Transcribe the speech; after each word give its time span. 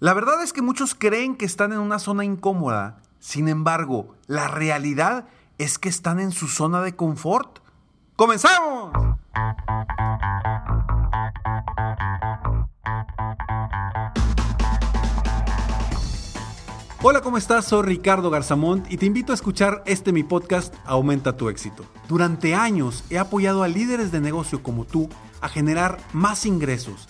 La 0.00 0.14
verdad 0.14 0.42
es 0.42 0.54
que 0.54 0.62
muchos 0.62 0.94
creen 0.94 1.36
que 1.36 1.44
están 1.44 1.74
en 1.74 1.78
una 1.78 1.98
zona 1.98 2.24
incómoda. 2.24 3.02
Sin 3.18 3.48
embargo, 3.48 4.14
la 4.26 4.48
realidad 4.48 5.26
es 5.58 5.78
que 5.78 5.90
están 5.90 6.20
en 6.20 6.32
su 6.32 6.48
zona 6.48 6.80
de 6.80 6.96
confort. 6.96 7.58
¡Comenzamos! 8.16 8.92
Hola, 17.02 17.20
¿cómo 17.20 17.36
estás? 17.36 17.66
Soy 17.66 17.82
Ricardo 17.82 18.30
Garzamont 18.30 18.90
y 18.90 18.96
te 18.96 19.04
invito 19.04 19.32
a 19.32 19.34
escuchar 19.34 19.82
este 19.84 20.12
mi 20.12 20.22
podcast 20.22 20.74
Aumenta 20.86 21.36
tu 21.36 21.50
éxito. 21.50 21.84
Durante 22.08 22.54
años 22.54 23.04
he 23.10 23.18
apoyado 23.18 23.62
a 23.62 23.68
líderes 23.68 24.12
de 24.12 24.22
negocio 24.22 24.62
como 24.62 24.86
tú 24.86 25.10
a 25.42 25.48
generar 25.50 25.98
más 26.14 26.46
ingresos, 26.46 27.09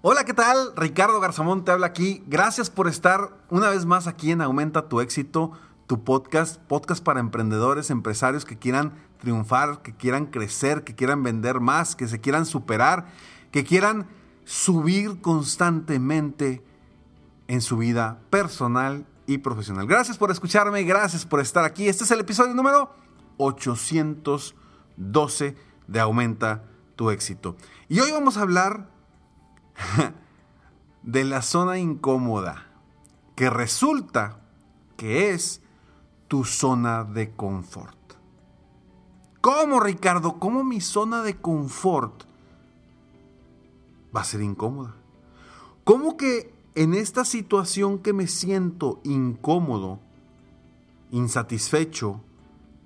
Hola, 0.00 0.22
¿qué 0.22 0.32
tal? 0.32 0.74
Ricardo 0.76 1.18
Garzamón 1.18 1.64
te 1.64 1.72
habla 1.72 1.88
aquí. 1.88 2.22
Gracias 2.28 2.70
por 2.70 2.86
estar 2.86 3.36
una 3.50 3.68
vez 3.68 3.84
más 3.84 4.06
aquí 4.06 4.30
en 4.30 4.40
Aumenta 4.40 4.88
tu 4.88 5.00
éxito, 5.00 5.50
tu 5.88 6.04
podcast, 6.04 6.60
podcast 6.68 7.02
para 7.02 7.18
emprendedores, 7.18 7.90
empresarios 7.90 8.44
que 8.44 8.56
quieran 8.56 8.92
triunfar, 9.18 9.82
que 9.82 9.96
quieran 9.96 10.26
crecer, 10.26 10.84
que 10.84 10.94
quieran 10.94 11.24
vender 11.24 11.58
más, 11.58 11.96
que 11.96 12.06
se 12.06 12.20
quieran 12.20 12.46
superar, 12.46 13.06
que 13.50 13.64
quieran 13.64 14.06
subir 14.44 15.20
constantemente 15.20 16.62
en 17.48 17.60
su 17.60 17.76
vida 17.76 18.20
personal 18.30 19.04
y 19.26 19.38
profesional. 19.38 19.88
Gracias 19.88 20.16
por 20.16 20.30
escucharme, 20.30 20.84
gracias 20.84 21.26
por 21.26 21.40
estar 21.40 21.64
aquí. 21.64 21.88
Este 21.88 22.04
es 22.04 22.10
el 22.12 22.20
episodio 22.20 22.54
número 22.54 22.94
812 23.38 25.56
de 25.88 25.98
Aumenta 25.98 26.62
tu 26.94 27.10
éxito. 27.10 27.56
Y 27.88 27.98
hoy 27.98 28.12
vamos 28.12 28.36
a 28.36 28.42
hablar 28.42 28.96
de 31.02 31.24
la 31.24 31.42
zona 31.42 31.78
incómoda, 31.78 32.66
que 33.34 33.50
resulta 33.50 34.40
que 34.96 35.30
es 35.30 35.62
tu 36.28 36.44
zona 36.44 37.04
de 37.04 37.30
confort. 37.30 37.96
¿Cómo, 39.40 39.80
Ricardo? 39.80 40.38
¿Cómo 40.38 40.64
mi 40.64 40.80
zona 40.80 41.22
de 41.22 41.36
confort 41.36 42.24
va 44.14 44.22
a 44.22 44.24
ser 44.24 44.42
incómoda? 44.42 44.94
¿Cómo 45.84 46.16
que 46.16 46.52
en 46.74 46.94
esta 46.94 47.24
situación 47.24 47.98
que 47.98 48.12
me 48.12 48.26
siento 48.26 49.00
incómodo, 49.04 50.00
insatisfecho, 51.10 52.20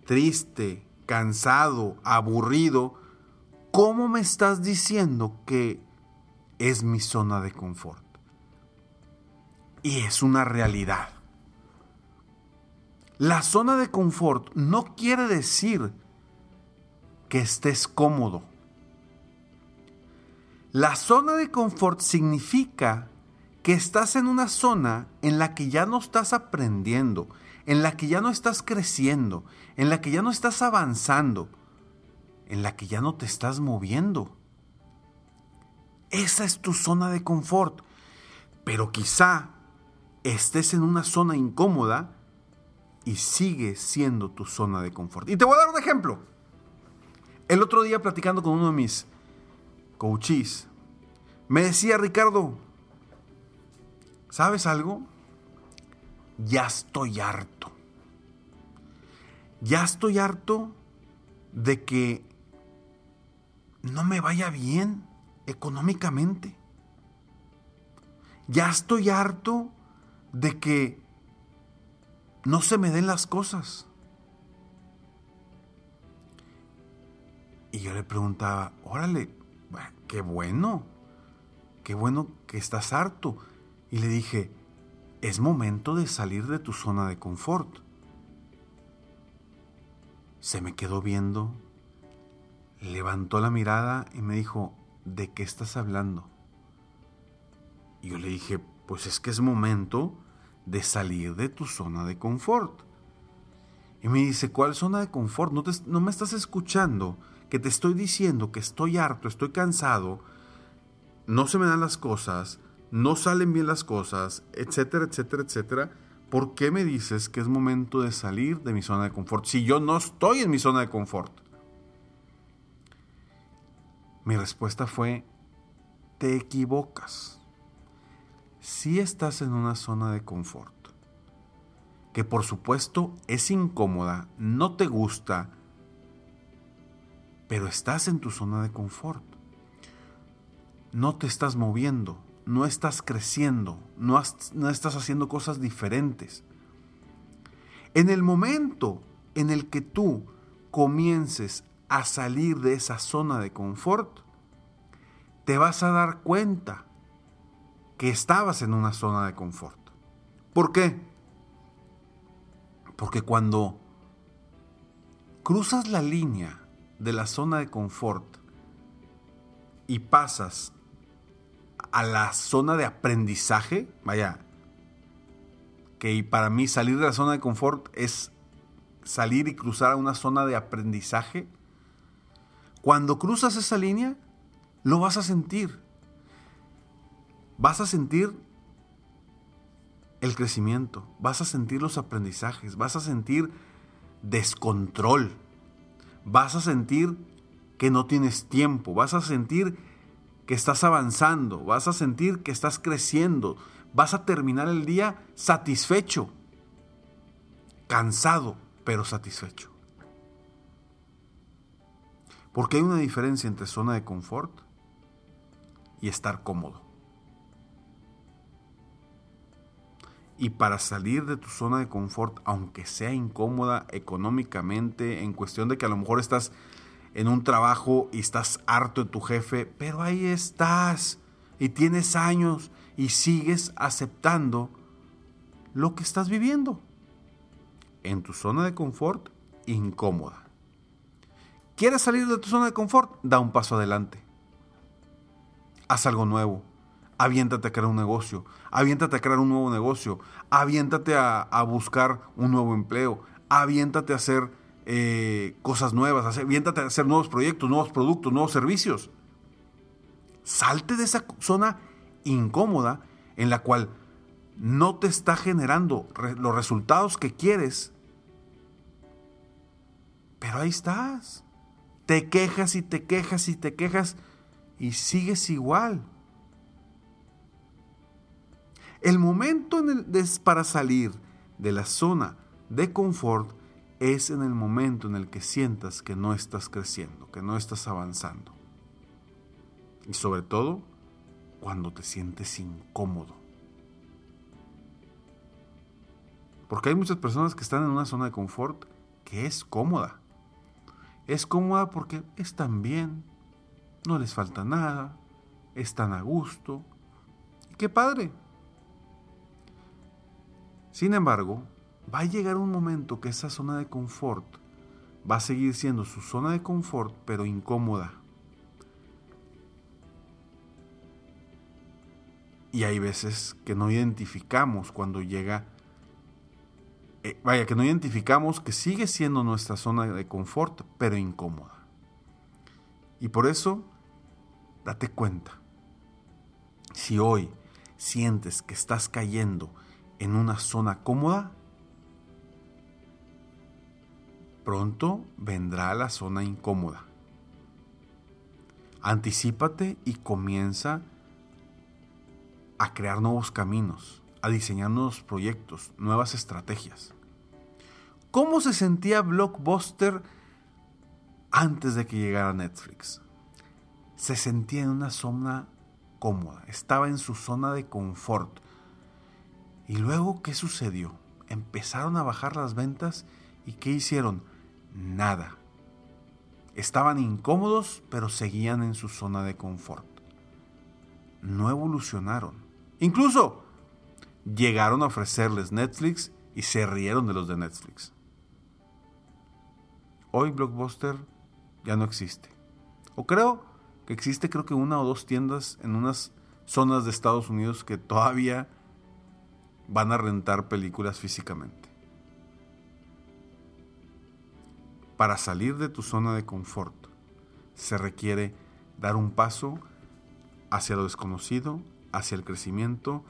triste, 0.06 0.86
cansado, 1.06 1.96
aburrido, 2.04 2.94
¿cómo 3.70 4.08
me 4.08 4.20
estás 4.20 4.62
diciendo 4.62 5.36
que 5.46 5.80
es 6.68 6.84
mi 6.84 7.00
zona 7.00 7.40
de 7.40 7.50
confort? 7.50 8.04
Y 9.82 10.00
es 10.00 10.22
una 10.22 10.44
realidad. 10.44 11.08
La 13.18 13.42
zona 13.42 13.76
de 13.76 13.90
confort 13.90 14.54
no 14.54 14.94
quiere 14.94 15.26
decir 15.26 15.92
que 17.28 17.40
estés 17.40 17.88
cómodo. 17.88 18.44
La 20.70 20.94
zona 20.94 21.32
de 21.32 21.50
confort 21.50 22.00
significa 22.00 23.08
que 23.64 23.72
estás 23.72 24.14
en 24.14 24.28
una 24.28 24.46
zona 24.46 25.08
en 25.20 25.40
la 25.40 25.54
que 25.56 25.68
ya 25.68 25.84
no 25.84 25.98
estás 25.98 26.32
aprendiendo, 26.32 27.28
en 27.66 27.82
la 27.82 27.96
que 27.96 28.06
ya 28.06 28.20
no 28.20 28.30
estás 28.30 28.62
creciendo, 28.62 29.44
en 29.76 29.90
la 29.90 30.00
que 30.00 30.12
ya 30.12 30.22
no 30.22 30.30
estás 30.30 30.62
avanzando, 30.62 31.48
en 32.46 32.62
la 32.62 32.76
que 32.76 32.86
ya 32.86 33.00
no 33.00 33.16
te 33.16 33.26
estás 33.26 33.58
moviendo. 33.58 34.36
Esa 36.12 36.44
es 36.44 36.60
tu 36.60 36.72
zona 36.72 37.10
de 37.10 37.24
confort. 37.24 37.80
Pero 38.62 38.92
quizá 38.92 39.48
estés 40.22 40.72
en 40.74 40.82
una 40.82 41.02
zona 41.02 41.36
incómoda 41.36 42.12
y 43.04 43.16
sigue 43.16 43.74
siendo 43.74 44.30
tu 44.30 44.44
zona 44.44 44.80
de 44.80 44.92
confort. 44.92 45.28
Y 45.28 45.36
te 45.36 45.44
voy 45.44 45.54
a 45.56 45.58
dar 45.58 45.70
un 45.70 45.80
ejemplo. 45.80 46.20
El 47.48 47.60
otro 47.60 47.82
día 47.82 48.00
platicando 48.00 48.40
con 48.40 48.52
uno 48.52 48.66
de 48.66 48.72
mis 48.72 49.06
coaches, 49.98 50.68
me 51.48 51.64
decía 51.64 51.98
Ricardo, 51.98 52.56
¿Sabes 54.32 54.64
algo? 54.64 55.02
Ya 56.38 56.64
estoy 56.64 57.20
harto. 57.20 57.70
Ya 59.60 59.84
estoy 59.84 60.18
harto 60.18 60.72
de 61.52 61.84
que 61.84 62.24
no 63.82 64.04
me 64.04 64.22
vaya 64.22 64.48
bien 64.48 65.04
económicamente. 65.46 66.56
Ya 68.48 68.68
estoy 68.68 69.08
harto 69.08 69.70
de 70.32 70.58
que 70.58 71.02
no 72.44 72.60
se 72.60 72.78
me 72.78 72.90
den 72.90 73.06
las 73.06 73.26
cosas. 73.26 73.86
Y 77.70 77.80
yo 77.80 77.94
le 77.94 78.02
preguntaba, 78.02 78.72
órale, 78.84 79.34
qué 80.06 80.20
bueno, 80.20 80.84
qué 81.84 81.94
bueno 81.94 82.28
que 82.46 82.58
estás 82.58 82.92
harto 82.92 83.38
y 83.90 83.98
le 83.98 84.08
dije, 84.08 84.50
es 85.22 85.40
momento 85.40 85.94
de 85.94 86.06
salir 86.06 86.46
de 86.48 86.58
tu 86.58 86.72
zona 86.72 87.08
de 87.08 87.18
confort. 87.18 87.78
Se 90.40 90.60
me 90.60 90.74
quedó 90.74 91.00
viendo, 91.00 91.54
levantó 92.80 93.40
la 93.40 93.50
mirada 93.50 94.04
y 94.12 94.20
me 94.20 94.34
dijo, 94.34 94.74
¿de 95.04 95.32
qué 95.32 95.42
estás 95.42 95.76
hablando? 95.76 96.28
Y 98.00 98.10
yo 98.10 98.18
le 98.18 98.28
dije, 98.28 98.58
pues 98.86 99.06
es 99.06 99.20
que 99.20 99.30
es 99.30 99.40
momento 99.40 100.18
de 100.66 100.82
salir 100.82 101.34
de 101.36 101.48
tu 101.48 101.66
zona 101.66 102.04
de 102.04 102.18
confort. 102.18 102.82
Y 104.02 104.08
me 104.08 104.18
dice, 104.18 104.50
¿cuál 104.50 104.74
zona 104.74 105.00
de 105.00 105.10
confort? 105.10 105.52
No, 105.52 105.62
no 105.86 106.00
me 106.00 106.10
estás 106.10 106.32
escuchando, 106.32 107.18
que 107.48 107.58
te 107.58 107.68
estoy 107.68 107.94
diciendo 107.94 108.50
que 108.50 108.60
estoy 108.60 108.96
harto, 108.96 109.28
estoy 109.28 109.50
cansado, 109.50 110.20
no 111.26 111.46
se 111.46 111.58
me 111.58 111.66
dan 111.66 111.80
las 111.80 111.98
cosas, 111.98 112.58
no 112.90 113.14
salen 113.14 113.52
bien 113.52 113.66
las 113.66 113.84
cosas, 113.84 114.42
etcétera, 114.52 115.04
etcétera, 115.04 115.42
etcétera, 115.42 115.90
¿por 116.30 116.54
qué 116.54 116.70
me 116.70 116.84
dices 116.84 117.28
que 117.28 117.40
es 117.40 117.48
momento 117.48 118.00
de 118.00 118.10
salir 118.10 118.62
de 118.62 118.72
mi 118.72 118.82
zona 118.82 119.04
de 119.04 119.10
confort 119.10 119.44
si 119.44 119.64
yo 119.64 119.80
no 119.80 119.96
estoy 119.96 120.40
en 120.40 120.50
mi 120.50 120.58
zona 120.58 120.80
de 120.80 120.88
confort? 120.88 121.41
Mi 124.24 124.36
respuesta 124.36 124.86
fue, 124.86 125.24
te 126.18 126.36
equivocas. 126.36 127.40
Si 128.60 129.00
estás 129.00 129.42
en 129.42 129.52
una 129.52 129.74
zona 129.74 130.12
de 130.12 130.22
confort. 130.22 130.72
que 132.12 132.24
por 132.24 132.44
supuesto 132.44 133.14
es 133.26 133.50
incómoda, 133.50 134.28
no 134.36 134.76
te 134.76 134.86
gusta, 134.86 135.48
pero 137.48 137.66
estás 137.66 138.06
en 138.06 138.20
tu 138.20 138.30
zona 138.30 138.62
de 138.62 138.70
confort. 138.70 139.24
No 140.92 141.16
te 141.16 141.26
estás 141.26 141.56
moviendo, 141.56 142.18
no 142.44 142.66
estás 142.66 143.00
creciendo, 143.00 143.78
no, 143.96 144.22
no 144.52 144.68
estás 144.68 144.94
haciendo 144.94 145.28
cosas 145.28 145.58
diferentes. 145.58 146.44
En 147.94 148.10
el 148.10 148.22
momento 148.22 149.02
en 149.34 149.48
el 149.48 149.70
que 149.70 149.80
tú 149.80 150.26
comiences 150.70 151.64
a 151.92 152.06
salir 152.06 152.60
de 152.60 152.72
esa 152.72 152.98
zona 152.98 153.38
de 153.38 153.52
confort, 153.52 154.20
te 155.44 155.58
vas 155.58 155.82
a 155.82 155.90
dar 155.90 156.20
cuenta 156.22 156.86
que 157.98 158.08
estabas 158.08 158.62
en 158.62 158.72
una 158.72 158.94
zona 158.94 159.26
de 159.26 159.34
confort. 159.34 159.78
¿Por 160.54 160.72
qué? 160.72 160.98
Porque 162.96 163.20
cuando 163.20 163.78
cruzas 165.42 165.86
la 165.86 166.00
línea 166.00 166.62
de 166.98 167.12
la 167.12 167.26
zona 167.26 167.58
de 167.58 167.68
confort 167.68 168.38
y 169.86 169.98
pasas 169.98 170.72
a 171.90 172.04
la 172.04 172.32
zona 172.32 172.78
de 172.78 172.86
aprendizaje, 172.86 173.86
vaya, 174.02 174.38
que 175.98 176.24
para 176.24 176.48
mí 176.48 176.68
salir 176.68 176.96
de 176.96 177.04
la 177.04 177.12
zona 177.12 177.32
de 177.32 177.40
confort 177.40 177.90
es 177.92 178.32
salir 179.04 179.46
y 179.46 179.54
cruzar 179.54 179.92
a 179.92 179.96
una 179.96 180.14
zona 180.14 180.46
de 180.46 180.56
aprendizaje, 180.56 181.48
cuando 182.82 183.18
cruzas 183.18 183.56
esa 183.56 183.78
línea, 183.78 184.16
lo 184.82 184.98
vas 184.98 185.16
a 185.16 185.22
sentir. 185.22 185.80
Vas 187.56 187.80
a 187.80 187.86
sentir 187.86 188.36
el 190.20 190.34
crecimiento, 190.34 191.06
vas 191.18 191.40
a 191.40 191.44
sentir 191.44 191.80
los 191.80 191.96
aprendizajes, 191.98 192.76
vas 192.76 192.96
a 192.96 193.00
sentir 193.00 193.50
descontrol, 194.22 195.32
vas 196.24 196.54
a 196.54 196.60
sentir 196.60 197.16
que 197.78 197.90
no 197.90 198.06
tienes 198.06 198.48
tiempo, 198.48 198.94
vas 198.94 199.14
a 199.14 199.20
sentir 199.20 199.76
que 200.46 200.54
estás 200.54 200.84
avanzando, 200.84 201.64
vas 201.64 201.88
a 201.88 201.92
sentir 201.92 202.42
que 202.42 202.52
estás 202.52 202.78
creciendo, 202.78 203.56
vas 203.94 204.14
a 204.14 204.24
terminar 204.24 204.68
el 204.68 204.86
día 204.86 205.24
satisfecho, 205.34 206.30
cansado, 207.88 208.56
pero 208.84 209.04
satisfecho. 209.04 209.71
Porque 212.52 212.76
hay 212.76 212.82
una 212.82 212.98
diferencia 212.98 213.48
entre 213.48 213.66
zona 213.66 213.94
de 213.94 214.04
confort 214.04 214.50
y 216.00 216.08
estar 216.08 216.42
cómodo. 216.42 216.82
Y 220.38 220.50
para 220.50 220.78
salir 220.78 221.24
de 221.24 221.36
tu 221.36 221.48
zona 221.48 221.78
de 221.78 221.88
confort, 221.88 222.40
aunque 222.44 222.84
sea 222.84 223.12
incómoda 223.12 223.86
económicamente, 223.90 225.22
en 225.22 225.32
cuestión 225.32 225.68
de 225.68 225.78
que 225.78 225.86
a 225.86 225.88
lo 225.88 225.96
mejor 225.96 226.18
estás 226.18 226.52
en 227.14 227.28
un 227.28 227.44
trabajo 227.44 228.08
y 228.12 228.18
estás 228.18 228.60
harto 228.66 229.04
de 229.04 229.10
tu 229.10 229.20
jefe, 229.20 229.66
pero 229.66 230.02
ahí 230.02 230.26
estás 230.26 231.20
y 231.58 231.68
tienes 231.68 232.16
años 232.16 232.70
y 232.96 233.10
sigues 233.10 233.72
aceptando 233.76 234.70
lo 235.74 235.94
que 235.94 236.02
estás 236.02 236.28
viviendo 236.28 236.80
en 238.02 238.22
tu 238.22 238.32
zona 238.32 238.64
de 238.64 238.74
confort 238.74 239.28
incómoda. 239.66 240.42
¿Quieres 241.82 242.02
salir 242.02 242.28
de 242.28 242.38
tu 242.38 242.48
zona 242.48 242.66
de 242.66 242.72
confort? 242.72 243.18
Da 243.24 243.40
un 243.40 243.50
paso 243.50 243.74
adelante. 243.74 244.22
Haz 245.88 246.06
algo 246.06 246.26
nuevo. 246.26 246.62
Aviéntate 247.18 247.66
a 247.66 247.72
crear 247.72 247.88
un 247.88 247.96
negocio. 247.96 248.44
Aviéntate 248.70 249.16
a 249.16 249.18
crear 249.18 249.40
un 249.40 249.48
nuevo 249.48 249.68
negocio. 249.68 250.20
Aviéntate 250.48 251.16
a, 251.16 251.64
buscar 251.66 252.20
un 252.36 252.52
nuevo 252.52 252.72
empleo. 252.72 253.24
Aviéntate 253.48 254.12
a 254.12 254.16
hacer 254.16 254.52
eh, 254.86 255.56
cosas 255.62 255.92
nuevas. 255.92 256.38
Aviéntate 256.38 256.82
a 256.82 256.86
hacer 256.86 257.04
nuevos 257.04 257.28
proyectos, 257.28 257.68
nuevos 257.68 257.90
productos, 257.90 258.32
nuevos 258.32 258.52
servicios. 258.52 259.10
Salte 260.44 260.94
de 260.94 261.02
esa 261.02 261.24
zona 261.40 261.80
incómoda 262.22 263.00
en 263.34 263.50
la 263.50 263.58
cual 263.64 263.90
no 264.56 265.00
te 265.00 265.08
está 265.08 265.34
generando 265.34 266.06
los 266.36 266.54
resultados 266.54 267.18
que 267.18 267.34
quieres. 267.34 267.92
Pero 270.38 270.60
ahí 270.60 270.68
estás. 270.68 271.42
Te 272.06 272.28
quejas 272.28 272.74
y 272.74 272.82
te 272.82 273.04
quejas 273.04 273.48
y 273.48 273.56
te 273.56 273.74
quejas 273.74 274.16
y 274.78 274.92
sigues 274.92 275.50
igual. 275.50 276.02
El 279.00 279.18
momento 279.18 279.80
en 279.80 279.90
el, 279.90 280.28
para 280.44 280.64
salir 280.64 281.12
de 281.58 281.72
la 281.72 281.84
zona 281.84 282.36
de 282.68 282.92
confort 282.92 283.50
es 283.98 284.30
en 284.30 284.42
el 284.42 284.54
momento 284.54 285.08
en 285.08 285.16
el 285.16 285.28
que 285.28 285.40
sientas 285.40 286.02
que 286.02 286.16
no 286.16 286.34
estás 286.34 286.68
creciendo, 286.68 287.30
que 287.30 287.42
no 287.42 287.56
estás 287.56 287.86
avanzando. 287.86 288.52
Y 290.08 290.14
sobre 290.14 290.42
todo, 290.42 290.82
cuando 291.60 291.92
te 291.92 292.02
sientes 292.02 292.58
incómodo. 292.58 293.36
Porque 296.68 296.88
hay 296.88 296.94
muchas 296.94 297.18
personas 297.18 297.54
que 297.54 297.62
están 297.62 297.84
en 297.84 297.90
una 297.90 298.06
zona 298.06 298.24
de 298.24 298.30
confort 298.32 298.86
que 299.24 299.46
es 299.46 299.62
cómoda. 299.62 300.21
Es 301.32 301.46
cómoda 301.46 301.88
porque 301.88 302.22
están 302.36 302.82
bien, 302.82 303.24
no 304.06 304.18
les 304.18 304.34
falta 304.34 304.66
nada, 304.66 305.16
están 305.74 306.12
a 306.12 306.20
gusto. 306.20 306.84
Y 307.70 307.74
qué 307.76 307.88
padre. 307.88 308.30
Sin 310.90 311.14
embargo, 311.14 311.62
va 312.14 312.18
a 312.18 312.24
llegar 312.26 312.58
un 312.58 312.70
momento 312.70 313.22
que 313.22 313.30
esa 313.30 313.48
zona 313.48 313.78
de 313.78 313.86
confort 313.86 314.44
va 315.28 315.36
a 315.36 315.40
seguir 315.40 315.74
siendo 315.74 316.04
su 316.04 316.20
zona 316.20 316.50
de 316.50 316.62
confort, 316.62 317.14
pero 317.24 317.46
incómoda. 317.46 318.12
Y 322.72 322.84
hay 322.84 322.98
veces 322.98 323.56
que 323.64 323.74
no 323.74 323.90
identificamos 323.90 324.92
cuando 324.92 325.22
llega, 325.22 325.64
eh, 327.24 327.40
vaya, 327.44 327.66
que 327.66 327.76
no 327.76 327.84
identificamos 327.84 328.60
que 328.60 328.72
sigue 328.72 329.06
siendo 329.06 329.44
nuestra 329.44 329.76
zona 329.76 330.06
de 330.06 330.26
confort, 330.26 330.82
pero 330.98 331.16
incómoda. 331.16 331.86
Y 333.20 333.28
por 333.28 333.46
eso, 333.46 333.84
date 334.84 335.08
cuenta, 335.08 335.52
si 336.92 337.20
hoy 337.20 337.48
sientes 337.96 338.62
que 338.62 338.74
estás 338.74 339.08
cayendo 339.08 339.72
en 340.18 340.34
una 340.34 340.58
zona 340.58 341.04
cómoda, 341.04 341.52
pronto 344.64 345.24
vendrá 345.36 345.94
la 345.94 346.08
zona 346.08 346.42
incómoda. 346.42 347.04
Anticípate 349.02 349.96
y 350.04 350.14
comienza 350.14 351.02
a 352.78 352.94
crear 352.94 353.20
nuevos 353.20 353.52
caminos, 353.52 354.22
a 354.42 354.48
diseñar 354.48 354.90
nuevos 354.90 355.20
proyectos, 355.22 355.92
nuevas 355.98 356.34
estrategias. 356.34 357.14
¿Cómo 358.32 358.62
se 358.62 358.72
sentía 358.72 359.20
Blockbuster 359.20 360.22
antes 361.50 361.94
de 361.94 362.06
que 362.06 362.16
llegara 362.16 362.54
Netflix? 362.54 363.20
Se 364.16 364.36
sentía 364.36 364.84
en 364.84 364.88
una 364.88 365.10
zona 365.10 365.68
cómoda, 366.18 366.64
estaba 366.66 367.08
en 367.08 367.18
su 367.18 367.34
zona 367.34 367.74
de 367.74 367.84
confort. 367.84 368.60
¿Y 369.86 369.98
luego 369.98 370.40
qué 370.40 370.54
sucedió? 370.54 371.12
Empezaron 371.48 372.16
a 372.16 372.22
bajar 372.22 372.56
las 372.56 372.72
ventas 372.72 373.26
y 373.66 373.74
¿qué 373.74 373.90
hicieron? 373.90 374.42
Nada. 374.94 375.58
Estaban 376.74 377.18
incómodos, 377.18 378.02
pero 378.08 378.30
seguían 378.30 378.82
en 378.82 378.94
su 378.94 379.10
zona 379.10 379.42
de 379.42 379.58
confort. 379.58 380.06
No 381.42 381.68
evolucionaron. 381.68 382.54
Incluso 382.98 383.62
llegaron 384.46 385.02
a 385.02 385.06
ofrecerles 385.08 385.70
Netflix 385.70 386.32
y 386.54 386.62
se 386.62 386.86
rieron 386.86 387.26
de 387.26 387.34
los 387.34 387.46
de 387.46 387.58
Netflix. 387.58 388.14
Hoy 390.32 390.50
Blockbuster 390.50 391.16
ya 391.84 391.96
no 391.96 392.04
existe. 392.04 392.48
O 393.14 393.26
creo 393.26 393.64
que 394.06 394.12
existe 394.12 394.50
creo 394.50 394.66
que 394.66 394.74
una 394.74 395.00
o 395.00 395.04
dos 395.04 395.26
tiendas 395.26 395.78
en 395.82 395.94
unas 395.94 396.32
zonas 396.64 397.04
de 397.04 397.10
Estados 397.10 397.48
Unidos 397.48 397.84
que 397.84 397.98
todavía 397.98 398.68
van 399.86 400.10
a 400.10 400.18
rentar 400.18 400.66
películas 400.66 401.20
físicamente. 401.20 401.88
Para 405.16 405.36
salir 405.36 405.76
de 405.76 405.88
tu 405.88 406.02
zona 406.02 406.34
de 406.34 406.44
confort 406.44 406.94
se 407.74 407.96
requiere 407.96 408.54
dar 408.98 409.14
un 409.14 409.30
paso 409.30 409.78
hacia 410.70 410.96
lo 410.96 411.04
desconocido 411.04 411.80
hacia 412.12 412.36
el 412.36 412.44
crecimiento, 412.44 413.24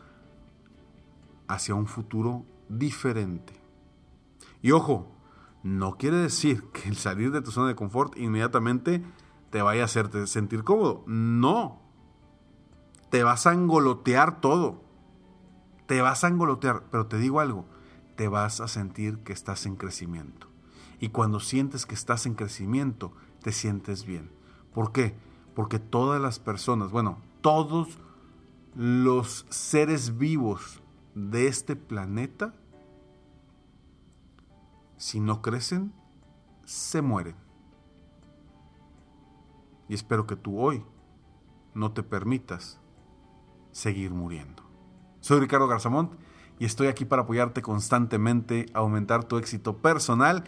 hacia 1.48 1.74
un 1.74 1.86
futuro 1.86 2.44
diferente. 2.68 3.54
Y 4.60 4.72
ojo, 4.72 5.06
no 5.62 5.96
quiere 5.96 6.16
decir 6.16 6.64
que 6.72 6.88
el 6.88 6.96
salir 6.96 7.30
de 7.30 7.42
tu 7.42 7.50
zona 7.50 7.68
de 7.68 7.74
confort 7.74 8.16
inmediatamente 8.16 9.02
te 9.50 9.62
vaya 9.62 9.82
a 9.82 9.84
hacerte 9.84 10.26
sentir 10.26 10.64
cómodo. 10.64 11.04
No. 11.06 11.80
Te 13.10 13.22
vas 13.22 13.46
a 13.46 13.52
engolotear 13.52 14.40
todo. 14.40 14.82
Te 15.86 16.00
vas 16.00 16.24
a 16.24 16.28
engolotear. 16.28 16.84
Pero 16.90 17.06
te 17.06 17.18
digo 17.18 17.40
algo. 17.40 17.66
te 18.16 18.28
vas 18.28 18.60
a 18.60 18.68
sentir 18.68 19.18
que 19.18 19.32
estás 19.32 19.66
en 19.66 19.76
crecimiento. 19.76 20.48
Y 21.00 21.08
cuando 21.08 21.40
sientes 21.40 21.86
que 21.86 21.94
estás 21.94 22.26
en 22.26 22.34
crecimiento, 22.34 23.12
te 23.42 23.52
sientes 23.52 24.06
bien. 24.06 24.30
¿Por 24.72 24.92
qué? 24.92 25.16
Porque 25.54 25.78
todas 25.78 26.20
las 26.20 26.38
personas, 26.38 26.92
bueno, 26.92 27.18
todos 27.40 27.98
los 28.74 29.46
seres 29.50 30.16
vivos 30.16 30.82
de 31.14 31.48
este 31.48 31.76
planeta, 31.76 32.54
si 35.02 35.18
no 35.18 35.42
crecen, 35.42 35.92
se 36.64 37.02
mueren. 37.02 37.34
Y 39.88 39.94
espero 39.94 40.28
que 40.28 40.36
tú 40.36 40.60
hoy 40.60 40.84
no 41.74 41.90
te 41.90 42.04
permitas 42.04 42.78
seguir 43.72 44.12
muriendo. 44.12 44.62
Soy 45.18 45.40
Ricardo 45.40 45.66
Garzamont 45.66 46.12
y 46.60 46.66
estoy 46.66 46.86
aquí 46.86 47.04
para 47.04 47.22
apoyarte 47.22 47.62
constantemente 47.62 48.66
a 48.74 48.78
aumentar 48.78 49.24
tu 49.24 49.38
éxito 49.38 49.78
personal 49.78 50.44